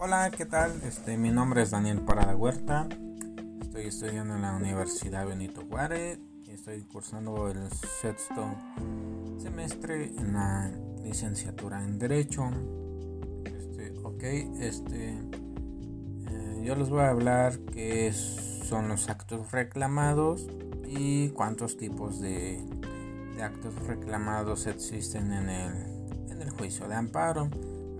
Hola, 0.00 0.30
¿qué 0.30 0.46
tal? 0.46 0.80
Este, 0.84 1.16
mi 1.16 1.32
nombre 1.32 1.60
es 1.60 1.72
Daniel 1.72 2.02
Parada 2.02 2.36
Huerta. 2.36 2.86
Estoy 3.60 3.86
estudiando 3.86 4.36
en 4.36 4.42
la 4.42 4.54
Universidad 4.54 5.26
Benito 5.26 5.64
Juárez 5.68 6.20
y 6.44 6.52
estoy 6.52 6.82
cursando 6.84 7.48
el 7.48 7.68
sexto 8.00 8.46
semestre 9.38 10.12
en 10.16 10.34
la 10.34 10.70
licenciatura 11.02 11.82
en 11.82 11.98
Derecho. 11.98 12.48
Este, 13.44 13.98
ok, 14.04 14.22
este, 14.60 15.18
eh, 16.28 16.62
yo 16.62 16.76
les 16.76 16.90
voy 16.90 17.00
a 17.00 17.10
hablar 17.10 17.58
qué 17.72 18.12
son 18.12 18.86
los 18.86 19.08
actos 19.08 19.50
reclamados 19.50 20.46
y 20.86 21.30
cuántos 21.30 21.76
tipos 21.76 22.20
de, 22.20 22.64
de 23.34 23.42
actos 23.42 23.74
reclamados 23.84 24.68
existen 24.68 25.32
en 25.32 25.48
el, 25.48 25.72
en 26.30 26.40
el 26.40 26.50
juicio 26.50 26.86
de 26.86 26.94
amparo 26.94 27.50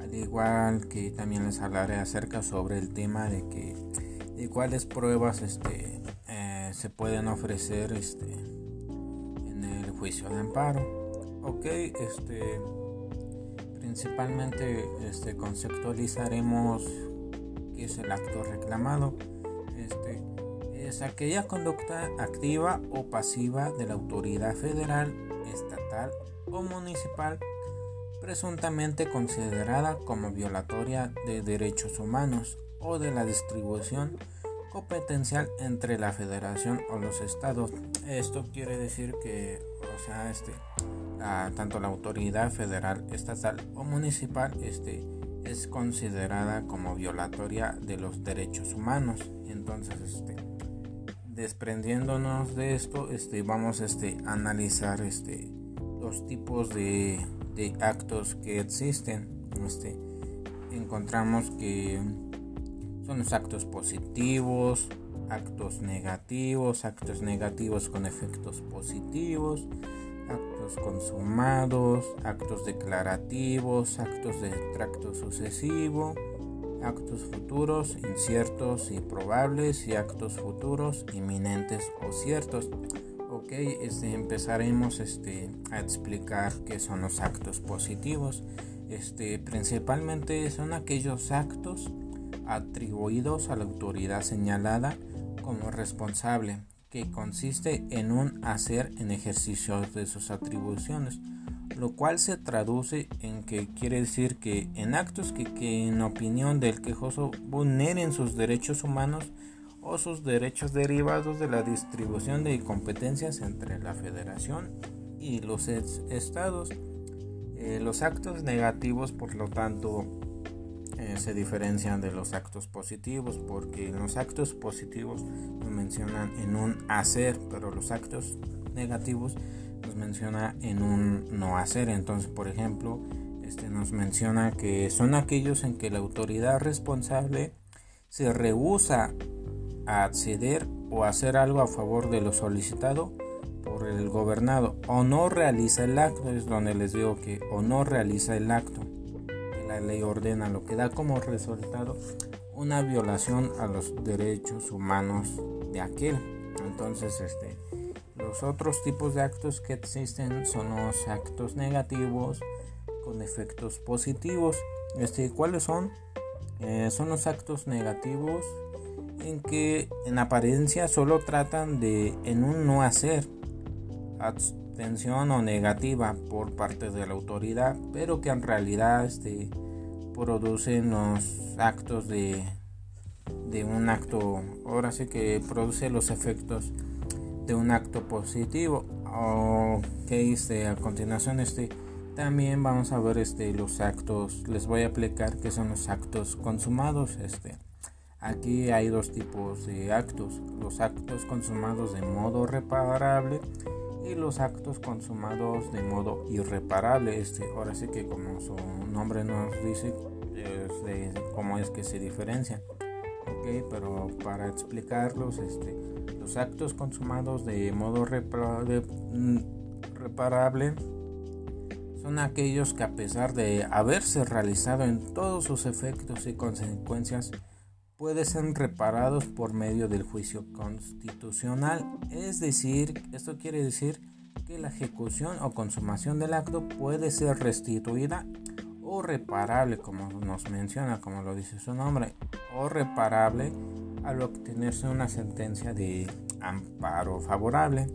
al 0.08 0.14
igual 0.14 0.88
que 0.88 1.10
también 1.10 1.44
les 1.44 1.60
hablaré 1.60 1.96
acerca 1.96 2.42
sobre 2.42 2.78
el 2.78 2.92
tema 2.92 3.28
de 3.28 3.46
que 3.48 3.76
de 4.36 4.48
cuáles 4.48 4.86
pruebas 4.86 5.42
este 5.42 6.00
eh, 6.28 6.70
se 6.72 6.90
pueden 6.90 7.28
ofrecer 7.28 7.92
este 7.92 8.32
en 8.32 9.64
el 9.64 9.90
juicio 9.90 10.28
de 10.28 10.38
amparo. 10.38 10.80
Ok 11.42 11.64
este 11.64 12.60
principalmente 13.80 14.84
este 15.06 15.36
conceptualizaremos 15.36 16.84
qué 17.74 17.84
es 17.84 17.98
el 17.98 18.10
acto 18.10 18.42
reclamado. 18.44 19.14
Este 19.76 20.22
es 20.74 21.02
aquella 21.02 21.46
conducta 21.46 22.08
activa 22.18 22.80
o 22.90 23.10
pasiva 23.10 23.70
de 23.72 23.86
la 23.86 23.94
autoridad 23.94 24.54
federal 24.54 25.12
estatal 25.52 26.10
o 26.46 26.62
municipal 26.62 27.38
presuntamente 28.28 29.08
considerada 29.08 29.96
como 30.04 30.30
violatoria 30.32 31.14
de 31.26 31.40
derechos 31.40 31.98
humanos 31.98 32.58
o 32.78 32.98
de 32.98 33.10
la 33.10 33.24
distribución 33.24 34.18
competencial 34.70 35.48
entre 35.60 35.98
la 35.98 36.12
federación 36.12 36.82
o 36.90 36.98
los 36.98 37.22
estados. 37.22 37.70
Esto 38.06 38.44
quiere 38.52 38.76
decir 38.76 39.14
que, 39.22 39.58
o 39.80 40.04
sea, 40.04 40.30
este, 40.30 40.52
tanto 41.56 41.80
la 41.80 41.88
autoridad 41.88 42.52
federal, 42.52 43.06
estatal 43.12 43.66
o 43.74 43.82
municipal, 43.82 44.52
este, 44.62 45.08
es 45.44 45.66
considerada 45.66 46.66
como 46.66 46.96
violatoria 46.96 47.78
de 47.80 47.96
los 47.96 48.24
derechos 48.24 48.74
humanos. 48.74 49.22
Entonces, 49.46 50.02
este, 50.02 50.36
desprendiéndonos 51.24 52.54
de 52.56 52.74
esto, 52.74 53.10
este, 53.10 53.40
vamos 53.40 53.80
este, 53.80 54.18
a 54.26 54.34
analizar 54.34 55.00
este, 55.00 55.48
los 55.98 56.26
tipos 56.26 56.68
de 56.68 57.26
de 57.54 57.74
actos 57.80 58.36
que 58.36 58.60
existen. 58.60 59.28
Este, 59.66 59.96
encontramos 60.70 61.50
que 61.52 62.00
son 63.06 63.18
los 63.18 63.32
actos 63.32 63.64
positivos, 63.64 64.88
actos 65.30 65.82
negativos, 65.82 66.84
actos 66.84 67.22
negativos 67.22 67.88
con 67.88 68.06
efectos 68.06 68.60
positivos, 68.62 69.66
actos 70.28 70.76
consumados, 70.82 72.04
actos 72.24 72.64
declarativos, 72.64 73.98
actos 73.98 74.40
de 74.40 74.50
tracto 74.74 75.14
sucesivo, 75.14 76.14
actos 76.82 77.22
futuros 77.24 77.96
inciertos 77.96 78.90
y 78.90 79.00
probables 79.00 79.86
y 79.88 79.94
actos 79.94 80.38
futuros 80.38 81.04
inminentes 81.12 81.90
o 82.06 82.12
ciertos. 82.12 82.68
Ok, 83.38 83.52
este, 83.52 84.14
empezaremos 84.14 84.98
este, 84.98 85.48
a 85.70 85.78
explicar 85.78 86.52
qué 86.66 86.80
son 86.80 87.02
los 87.02 87.20
actos 87.20 87.60
positivos. 87.60 88.42
Este, 88.90 89.38
principalmente 89.38 90.50
son 90.50 90.72
aquellos 90.72 91.30
actos 91.30 91.88
atribuidos 92.48 93.48
a 93.48 93.54
la 93.54 93.62
autoridad 93.62 94.22
señalada 94.22 94.96
como 95.40 95.70
responsable, 95.70 96.62
que 96.90 97.12
consiste 97.12 97.86
en 97.90 98.10
un 98.10 98.44
hacer 98.44 98.90
en 98.98 99.12
ejercicio 99.12 99.82
de 99.82 100.06
sus 100.06 100.32
atribuciones, 100.32 101.20
lo 101.76 101.94
cual 101.94 102.18
se 102.18 102.38
traduce 102.38 103.08
en 103.20 103.44
que 103.44 103.68
quiere 103.68 104.00
decir 104.00 104.38
que 104.38 104.68
en 104.74 104.96
actos 104.96 105.30
que, 105.32 105.44
que 105.44 105.86
en 105.86 106.02
opinión 106.02 106.58
del 106.58 106.82
quejoso 106.82 107.30
vulneren 107.44 108.12
sus 108.12 108.34
derechos 108.34 108.82
humanos 108.82 109.30
o 109.88 109.96
sus 109.96 110.22
derechos 110.22 110.74
derivados 110.74 111.38
de 111.38 111.48
la 111.48 111.62
distribución 111.62 112.44
de 112.44 112.60
competencias 112.60 113.40
entre 113.40 113.78
la 113.78 113.94
federación 113.94 114.70
y 115.18 115.40
los 115.40 115.68
estados. 115.68 116.70
Eh, 117.56 117.80
los 117.82 118.02
actos 118.02 118.42
negativos, 118.42 119.12
por 119.12 119.34
lo 119.34 119.48
tanto, 119.48 120.04
eh, 120.98 121.14
se 121.16 121.32
diferencian 121.32 122.02
de 122.02 122.12
los 122.12 122.34
actos 122.34 122.68
positivos 122.68 123.38
porque 123.38 123.90
los 123.90 124.18
actos 124.18 124.52
positivos 124.52 125.22
nos 125.22 125.70
mencionan 125.70 126.32
en 126.38 126.54
un 126.54 126.84
hacer, 126.88 127.38
pero 127.50 127.70
los 127.70 127.90
actos 127.90 128.36
negativos 128.74 129.36
nos 129.86 129.96
menciona 129.96 130.54
en 130.60 130.82
un 130.82 131.38
no 131.38 131.56
hacer. 131.56 131.88
Entonces, 131.88 132.30
por 132.30 132.46
ejemplo, 132.46 133.00
este 133.42 133.70
nos 133.70 133.92
menciona 133.92 134.52
que 134.52 134.90
son 134.90 135.14
aquellos 135.14 135.64
en 135.64 135.78
que 135.78 135.88
la 135.88 135.98
autoridad 135.98 136.60
responsable 136.60 137.54
se 138.10 138.32
rehúsa 138.32 139.14
a 139.88 140.04
acceder 140.04 140.66
o 140.90 141.04
hacer 141.04 141.36
algo 141.36 141.60
a 141.60 141.66
favor 141.66 142.10
de 142.10 142.20
lo 142.20 142.32
solicitado 142.32 143.12
por 143.64 143.88
el 143.88 144.08
gobernado 144.08 144.76
o 144.86 145.02
no 145.02 145.28
realiza 145.28 145.84
el 145.84 145.98
acto, 145.98 146.30
es 146.30 146.46
donde 146.46 146.74
les 146.74 146.92
digo 146.92 147.16
que 147.16 147.40
o 147.50 147.62
no 147.62 147.84
realiza 147.84 148.36
el 148.36 148.50
acto 148.50 148.82
que 149.26 149.64
la 149.66 149.80
ley 149.80 150.02
ordena, 150.02 150.48
lo 150.48 150.64
que 150.64 150.76
da 150.76 150.90
como 150.90 151.18
resultado 151.20 151.96
una 152.54 152.82
violación 152.82 153.52
a 153.60 153.66
los 153.66 154.04
derechos 154.04 154.70
humanos 154.70 155.40
de 155.72 155.80
aquel. 155.80 156.18
Entonces, 156.64 157.20
este, 157.20 157.56
los 158.16 158.42
otros 158.42 158.82
tipos 158.82 159.14
de 159.14 159.22
actos 159.22 159.60
que 159.60 159.74
existen 159.74 160.44
son 160.44 160.74
los 160.74 161.06
actos 161.06 161.54
negativos 161.54 162.40
con 163.04 163.22
efectos 163.22 163.78
positivos. 163.78 164.56
Este, 164.98 165.30
¿Cuáles 165.30 165.62
son? 165.62 165.92
Eh, 166.60 166.90
son 166.90 167.08
los 167.08 167.28
actos 167.28 167.68
negativos 167.68 168.44
en 169.20 169.40
que 169.40 169.88
en 170.06 170.18
apariencia 170.18 170.88
solo 170.88 171.20
tratan 171.20 171.80
de 171.80 172.14
en 172.24 172.44
un 172.44 172.66
no 172.66 172.82
hacer 172.82 173.28
abstención 174.18 175.30
o 175.30 175.42
negativa 175.42 176.14
por 176.28 176.52
parte 176.52 176.90
de 176.90 177.06
la 177.06 177.12
autoridad, 177.12 177.76
pero 177.92 178.20
que 178.20 178.30
en 178.30 178.42
realidad 178.42 179.04
este, 179.04 179.50
producen 180.14 180.90
los 180.90 181.56
actos 181.58 182.08
de, 182.08 182.44
de 183.50 183.64
un 183.64 183.88
acto, 183.88 184.42
ahora 184.66 184.92
sí 184.92 185.06
que 185.06 185.40
produce 185.48 185.90
los 185.90 186.10
efectos 186.10 186.72
de 187.46 187.54
un 187.54 187.70
acto 187.70 188.06
positivo. 188.06 188.84
Ok, 189.04 190.10
este, 190.10 190.66
a 190.66 190.76
continuación 190.76 191.40
este, 191.40 191.70
también 192.14 192.62
vamos 192.62 192.92
a 192.92 192.98
ver 192.98 193.18
este, 193.18 193.52
los 193.52 193.80
actos, 193.80 194.46
les 194.48 194.66
voy 194.66 194.82
a 194.82 194.86
explicar 194.86 195.38
qué 195.38 195.50
son 195.50 195.70
los 195.70 195.88
actos 195.88 196.36
consumados. 196.36 197.16
Este. 197.16 197.56
Aquí 198.20 198.70
hay 198.70 198.88
dos 198.88 199.12
tipos 199.12 199.66
de 199.66 199.92
actos, 199.92 200.40
los 200.60 200.80
actos 200.80 201.24
consumados 201.24 201.94
de 201.94 202.02
modo 202.02 202.46
reparable 202.46 203.40
y 204.04 204.16
los 204.16 204.40
actos 204.40 204.80
consumados 204.80 205.72
de 205.72 205.82
modo 205.82 206.24
irreparable. 206.28 207.20
Este, 207.20 207.44
ahora 207.54 207.76
sí 207.76 207.86
que 207.88 208.08
como 208.08 208.40
su 208.40 208.56
nombre 208.90 209.22
nos 209.22 209.52
dice, 209.64 209.94
es 210.34 210.72
cómo 211.34 211.58
es 211.58 211.70
que 211.70 211.84
se 211.84 212.00
diferencian. 212.00 212.60
Okay, 213.40 213.62
pero 213.70 214.08
para 214.24 214.48
explicarlos, 214.48 215.38
este, 215.38 215.76
los 216.18 216.36
actos 216.36 216.74
consumados 216.74 217.46
de 217.46 217.70
modo 217.72 218.04
reparable, 218.04 218.82
reparable 219.94 220.74
son 222.02 222.18
aquellos 222.18 222.74
que 222.74 222.82
a 222.82 222.94
pesar 222.94 223.34
de 223.34 223.66
haberse 223.70 224.24
realizado 224.24 224.84
en 224.84 225.12
todos 225.14 225.44
sus 225.44 225.66
efectos 225.66 226.26
y 226.26 226.34
consecuencias, 226.34 227.30
pueden 227.98 228.24
ser 228.24 228.44
reparados 228.54 229.24
por 229.24 229.52
medio 229.52 229.88
del 229.88 230.04
juicio 230.04 230.44
constitucional. 230.52 231.84
Es 232.12 232.38
decir, 232.38 233.02
esto 233.12 233.36
quiere 233.36 233.62
decir 233.62 234.00
que 234.46 234.56
la 234.56 234.68
ejecución 234.68 235.36
o 235.42 235.50
consumación 235.50 236.20
del 236.20 236.32
acto 236.32 236.68
puede 236.68 237.10
ser 237.10 237.40
restituida 237.40 238.24
o 238.84 239.02
reparable, 239.02 239.78
como 239.78 240.08
nos 240.20 240.48
menciona, 240.48 241.00
como 241.00 241.22
lo 241.22 241.34
dice 241.34 241.58
su 241.58 241.74
nombre, 241.74 242.14
o 242.56 242.68
reparable 242.68 243.52
al 244.04 244.22
obtenerse 244.22 244.88
una 244.88 245.08
sentencia 245.08 245.74
de 245.74 246.06
amparo 246.40 247.20
favorable. 247.20 247.88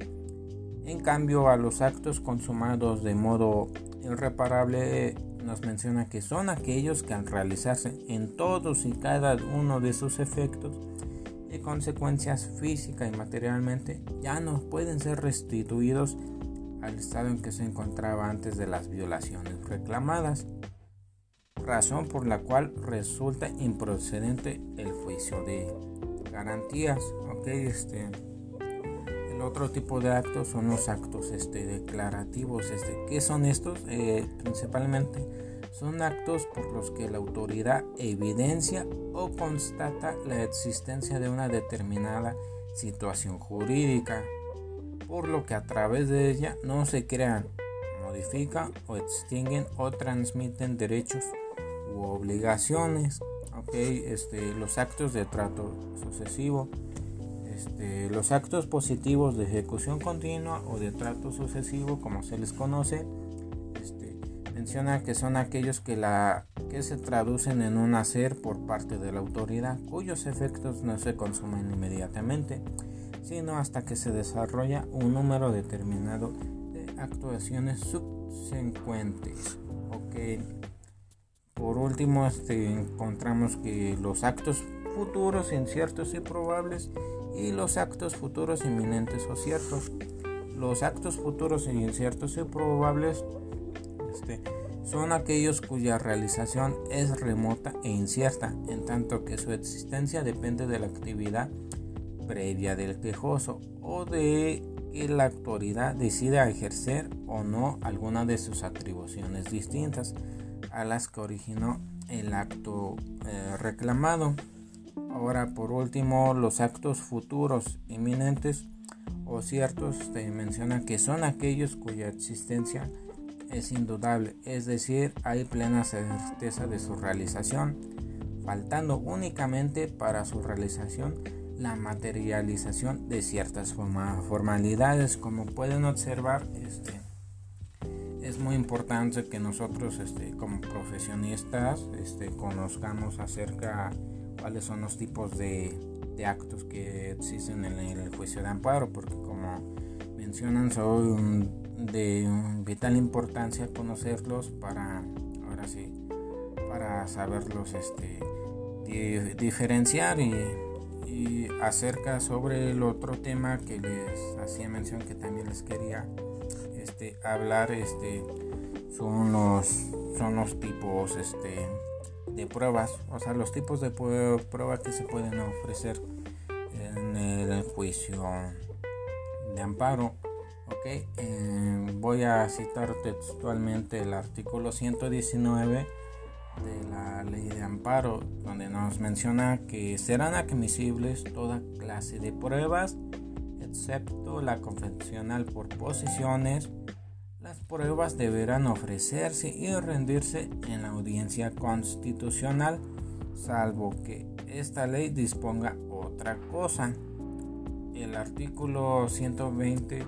En 0.86 1.00
cambio, 1.00 1.48
a 1.48 1.56
los 1.56 1.82
actos 1.82 2.20
consumados 2.20 3.04
de 3.04 3.16
modo 3.16 3.70
irreparable 4.04 5.16
nos 5.44 5.62
menciona 5.62 6.10
que 6.10 6.22
son 6.22 6.50
aquellos 6.50 7.04
que 7.04 7.14
al 7.14 7.28
realizarse 7.28 8.04
en 8.08 8.36
todos 8.36 8.86
y 8.86 8.94
cada 8.94 9.36
uno 9.36 9.80
de 9.80 9.94
sus 9.94 10.20
efectos 10.20 10.80
y 11.52 11.60
consecuencias 11.60 12.50
física 12.60 13.08
y 13.08 13.12
materialmente 13.12 14.02
ya 14.22 14.40
no 14.40 14.60
pueden 14.62 15.00
ser 15.00 15.22
restituidos 15.22 16.18
al 16.82 16.98
estado 17.00 17.28
en 17.30 17.42
que 17.42 17.52
se 17.52 17.64
encontraba 17.64 18.30
antes 18.30 18.58
de 18.58 18.68
las 18.68 18.90
violaciones 18.90 19.64
reclamadas. 19.66 20.48
razón 21.56 22.10
por 22.10 22.28
la 22.28 22.40
cual 22.40 22.74
resulta 22.76 23.48
improcedente 23.48 24.60
el 24.78 24.92
juicio 24.92 25.44
de 25.46 25.74
garantías. 26.30 27.00
Ok, 27.32 27.48
este, 27.48 28.10
otro 29.44 29.70
tipo 29.70 30.00
de 30.00 30.12
actos 30.12 30.48
son 30.48 30.70
los 30.70 30.90
actos 30.90 31.32
este, 31.32 31.66
declarativos. 31.66 32.70
Este, 32.70 33.06
¿Qué 33.08 33.22
son 33.22 33.46
estos? 33.46 33.80
Eh, 33.88 34.26
principalmente 34.42 35.26
son 35.72 36.02
actos 36.02 36.46
por 36.54 36.72
los 36.72 36.92
que 36.92 37.10
la 37.10 37.18
autoridad 37.18 37.84
evidencia 37.98 38.86
o 39.14 39.32
constata 39.32 40.16
la 40.26 40.44
existencia 40.44 41.20
de 41.20 41.30
una 41.30 41.48
determinada 41.48 42.36
situación 42.76 43.40
jurídica, 43.40 44.24
por 45.08 45.28
lo 45.28 45.46
que 45.46 45.56
a 45.56 45.64
través 45.64 46.10
de 46.10 46.30
ella 46.30 46.58
no 46.64 46.86
se 46.86 47.08
crean, 47.08 47.48
modifican 48.04 48.72
o 48.88 48.98
extinguen 48.98 49.66
o 49.78 49.92
transmiten 49.92 50.78
derechos 50.78 51.24
u 51.96 52.04
obligaciones. 52.04 53.20
Okay, 53.68 54.04
este, 54.08 54.54
los 54.56 54.78
actos 54.78 55.14
de 55.14 55.26
trato 55.26 55.72
sucesivo, 56.04 56.70
este, 57.56 58.10
los 58.10 58.32
actos 58.32 58.66
positivos 58.68 59.38
de 59.38 59.46
ejecución 59.46 60.00
continua 60.00 60.62
o 60.68 60.80
de 60.80 60.92
trato 60.92 61.32
sucesivo, 61.32 62.00
como 62.00 62.24
se 62.24 62.38
les 62.38 62.54
conoce, 62.54 63.06
este, 63.82 64.18
menciona 64.54 65.04
que 65.04 65.16
son 65.16 65.38
aquellos 65.38 65.80
que, 65.80 65.96
la, 65.96 66.46
que 66.70 66.84
se 66.84 66.98
traducen 66.98 67.62
en 67.62 67.78
un 67.78 67.96
hacer 67.96 68.42
por 68.42 68.66
parte 68.66 68.98
de 68.98 69.12
la 69.12 69.20
autoridad, 69.20 69.78
cuyos 69.90 70.26
efectos 70.26 70.84
no 70.84 70.98
se 70.98 71.16
consumen 71.16 71.72
inmediatamente, 71.72 72.62
sino 73.24 73.58
hasta 73.58 73.86
que 73.86 73.96
se 73.96 74.12
desarrolla 74.12 74.86
un 74.92 75.14
número 75.14 75.52
determinado 75.52 76.34
de 76.74 76.86
actuaciones 76.98 77.80
subsecuentes. 77.80 79.58
Okay. 80.10 80.44
Por 81.54 81.78
último, 81.78 82.26
este, 82.26 82.72
encontramos 82.72 83.58
que 83.58 83.96
los 84.02 84.24
actos 84.24 84.64
futuros 84.96 85.54
inciertos 85.54 86.14
y 86.14 86.20
probables 86.20 86.90
y 87.36 87.52
los 87.52 87.78
actos 87.78 88.16
futuros 88.16 88.66
inminentes 88.66 89.28
o 89.30 89.36
ciertos. 89.36 89.92
Los 90.56 90.84
actos 90.84 91.18
futuros 91.18 91.68
inciertos 91.68 92.38
y 92.38 92.44
probables 92.44 93.24
este, 94.14 94.42
son 94.84 95.12
aquellos 95.12 95.62
cuya 95.62 95.98
realización 95.98 96.76
es 96.92 97.20
remota 97.20 97.74
e 97.84 97.90
incierta, 97.90 98.54
en 98.68 98.86
tanto 98.86 99.26
que 99.26 99.38
su 99.38 99.52
existencia 99.52 100.24
depende 100.24 100.68
de 100.68 100.80
la 100.80 100.88
actividad 100.88 101.50
previa 102.28 102.76
del 102.76 103.00
quejoso 103.00 103.60
o 103.82 104.06
de 104.06 104.64
que 104.94 105.08
la 105.08 105.26
autoridad 105.26 105.96
decida 105.96 106.50
ejercer 106.50 107.10
o 107.28 107.44
no 107.44 107.80
alguna 107.82 108.26
de 108.26 108.38
sus 108.38 108.64
atribuciones 108.64 109.50
distintas 109.50 110.14
a 110.72 110.86
las 110.86 111.08
que 111.08 111.20
originó 111.20 111.82
el 112.10 112.34
acto 112.34 112.96
eh, 113.26 113.58
reclamado. 113.58 114.36
Ahora, 115.12 115.54
por 115.54 115.72
último, 115.72 116.34
los 116.34 116.60
actos 116.62 117.00
futuros 117.00 117.80
inminentes 117.88 118.68
o 119.26 119.42
ciertos 119.42 119.98
se 120.14 120.32
menciona 120.32 120.82
que 120.82 121.00
son 121.00 121.24
aquellos 121.24 121.76
cuya 121.76 122.08
existencia 122.08 122.90
es 123.52 123.72
indudable, 123.72 124.36
es 124.46 124.66
decir, 124.66 125.14
hay 125.24 125.46
plena 125.46 125.84
certeza 125.84 126.68
de 126.68 126.80
su 126.80 126.96
realización, 126.96 127.78
faltando 128.44 128.98
únicamente 128.98 129.88
para 129.88 130.26
su 130.26 130.42
realización 130.42 131.16
la 131.58 131.76
materialización 131.76 133.08
de 133.10 133.22
ciertas 133.22 133.74
formalidades, 133.74 135.18
como 135.18 135.46
pueden 135.46 135.86
observar, 135.86 136.48
este, 136.56 137.00
es 138.22 138.40
muy 138.40 138.56
importante 138.56 139.26
que 139.26 139.40
nosotros 139.40 140.00
este, 140.00 140.32
como 140.32 140.60
profesionistas 140.60 141.86
este, 142.00 142.28
conozcamos 142.32 143.20
acerca 143.20 143.92
cuáles 144.44 144.66
son 144.66 144.82
los 144.82 144.98
tipos 144.98 145.38
de, 145.38 145.74
actos 146.28 146.66
que 146.66 147.12
existen 147.12 147.64
en 147.64 147.80
el 147.80 148.14
juicio 148.14 148.42
de 148.42 148.50
amparo, 148.50 148.90
porque 148.90 149.14
como 149.14 149.62
mencionan 150.18 150.70
son 150.70 151.50
de 151.78 152.28
vital 152.66 152.98
importancia 152.98 153.70
conocerlos 153.74 154.50
para, 154.50 155.02
ahora 155.48 155.66
sí, 155.66 155.94
para 156.68 157.08
saberlos 157.08 157.74
este, 157.74 158.20
diferenciar 159.38 160.20
y, 160.20 160.34
y 161.08 161.48
acerca 161.62 162.20
sobre 162.20 162.72
el 162.72 162.84
otro 162.84 163.18
tema 163.18 163.60
que 163.60 163.80
les 163.80 164.20
hacía 164.44 164.68
mención 164.68 165.04
que 165.04 165.16
también 165.16 165.48
les 165.48 165.64
quería 165.64 166.06
este, 166.78 167.18
hablar 167.24 167.72
este, 167.72 168.22
son 168.98 169.32
los, 169.32 169.68
son 170.18 170.36
los 170.36 170.60
tipos 170.60 171.16
este, 171.16 171.66
de 172.36 172.48
pruebas, 172.48 172.92
o 173.10 173.20
sea, 173.20 173.34
los 173.34 173.52
tipos 173.52 173.82
de 173.82 173.92
pruebas 173.92 174.80
que 174.80 174.92
se 174.92 175.04
pueden 175.04 175.40
ofrecer 175.40 176.02
en 176.72 177.16
el 177.16 177.64
juicio 177.64 178.24
de 179.56 179.62
amparo. 179.62 180.16
Okay. 180.80 181.06
Eh, 181.18 181.92
voy 181.96 182.24
a 182.24 182.48
citar 182.50 182.94
textualmente 183.04 184.00
el 184.00 184.14
artículo 184.14 184.72
119 184.72 185.86
de 186.64 186.90
la 186.90 187.24
ley 187.24 187.50
de 187.50 187.62
amparo, 187.62 188.22
donde 188.44 188.70
nos 188.70 189.00
menciona 189.00 189.60
que 189.68 189.98
serán 189.98 190.34
admisibles 190.36 191.24
toda 191.24 191.62
clase 191.80 192.20
de 192.20 192.32
pruebas 192.32 192.96
excepto 193.74 194.40
la 194.40 194.62
convencional 194.62 195.46
por 195.46 195.68
posiciones, 195.68 196.70
las 197.54 197.64
pruebas 197.66 198.18
deberán 198.18 198.66
ofrecerse 198.66 199.48
y 199.48 199.72
rendirse 199.76 200.50
en 200.68 200.82
la 200.82 200.90
audiencia 200.90 201.52
constitucional, 201.52 202.80
salvo 203.36 203.94
que 204.04 204.26
esta 204.48 204.88
ley 204.88 205.10
disponga 205.10 205.76
otra 205.88 206.40
cosa. 206.50 206.96
El 207.94 208.16
artículo 208.16 209.08
120 209.08 210.04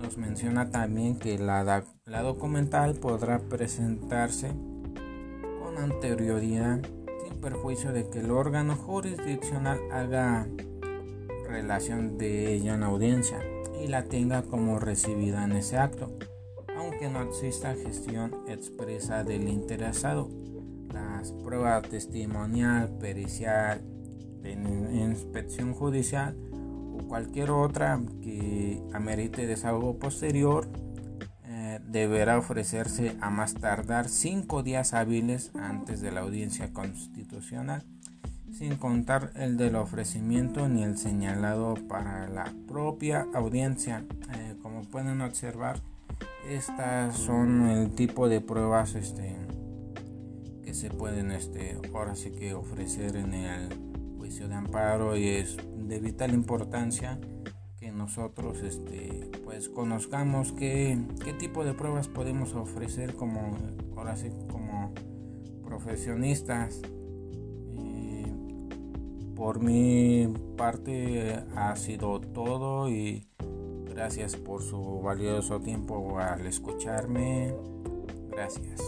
nos 0.00 0.16
menciona 0.16 0.70
también 0.70 1.18
que 1.18 1.36
la, 1.38 1.82
documental 2.22 2.94
podrá 2.94 3.40
presentarse 3.40 4.52
con 5.60 5.78
anterioridad 5.78 6.82
sin 7.24 7.40
perjuicio 7.40 7.92
de 7.92 8.08
que 8.10 8.20
el 8.20 8.30
órgano 8.30 8.76
jurisdiccional 8.76 9.80
haga 9.90 10.46
relación 11.48 12.16
de 12.16 12.54
ella 12.54 12.74
en 12.74 12.84
audiencia 12.84 13.40
y 13.82 13.88
la 13.88 14.04
tenga 14.04 14.42
como 14.42 14.78
recibida 14.78 15.42
en 15.42 15.50
ese 15.50 15.78
acto, 15.78 16.16
aunque 16.96 17.10
no 17.10 17.22
exista 17.22 17.74
gestión 17.74 18.34
expresa 18.48 19.22
del 19.22 19.48
interesado. 19.48 20.30
Las 20.94 21.30
pruebas 21.30 21.86
testimonial, 21.90 22.88
pericial, 22.98 23.82
de 24.40 24.52
inspección 24.52 25.74
judicial 25.74 26.34
o 26.94 27.06
cualquier 27.06 27.50
otra 27.50 28.00
que 28.22 28.82
amerite 28.94 29.46
desahogo 29.46 29.98
posterior 29.98 30.70
eh, 31.44 31.80
deberá 31.86 32.38
ofrecerse 32.38 33.14
a 33.20 33.28
más 33.28 33.52
tardar 33.52 34.08
cinco 34.08 34.62
días 34.62 34.94
hábiles 34.94 35.50
antes 35.54 36.00
de 36.00 36.12
la 36.12 36.20
audiencia 36.20 36.72
constitucional 36.72 37.84
sin 38.50 38.76
contar 38.76 39.32
el 39.34 39.58
del 39.58 39.76
ofrecimiento 39.76 40.66
ni 40.70 40.82
el 40.82 40.96
señalado 40.96 41.74
para 41.88 42.26
la 42.28 42.50
propia 42.66 43.26
audiencia. 43.34 44.06
Eh, 44.32 44.54
como 44.62 44.82
pueden 44.84 45.20
observar, 45.20 45.82
estas 46.48 47.16
son 47.16 47.68
el 47.68 47.90
tipo 47.94 48.28
de 48.28 48.40
pruebas 48.40 48.94
este, 48.94 49.36
que 50.62 50.74
se 50.74 50.90
pueden 50.90 51.30
este, 51.32 51.78
ahora 51.94 52.14
sí 52.14 52.30
que 52.30 52.54
ofrecer 52.54 53.16
en 53.16 53.34
el 53.34 53.68
juicio 54.16 54.48
de 54.48 54.54
amparo 54.54 55.16
y 55.16 55.28
es 55.28 55.56
de 55.76 55.98
vital 55.98 56.34
importancia 56.34 57.18
que 57.78 57.90
nosotros 57.90 58.62
este, 58.62 59.30
pues 59.44 59.68
conozcamos 59.68 60.52
qué, 60.52 60.98
qué 61.24 61.32
tipo 61.32 61.64
de 61.64 61.74
pruebas 61.74 62.08
podemos 62.08 62.54
ofrecer 62.54 63.14
como 63.14 63.56
ahora 63.96 64.16
sí 64.16 64.30
como 64.48 64.92
profesionistas. 65.64 66.80
Por 69.36 69.60
mi 69.60 70.32
parte 70.56 71.44
ha 71.54 71.76
sido 71.76 72.20
todo 72.20 72.88
y 72.88 73.28
gracias 73.96 74.36
por 74.36 74.62
su 74.62 75.00
valioso 75.00 75.58
tiempo 75.58 76.18
al 76.18 76.46
escucharme. 76.46 77.54
Gracias. 78.30 78.82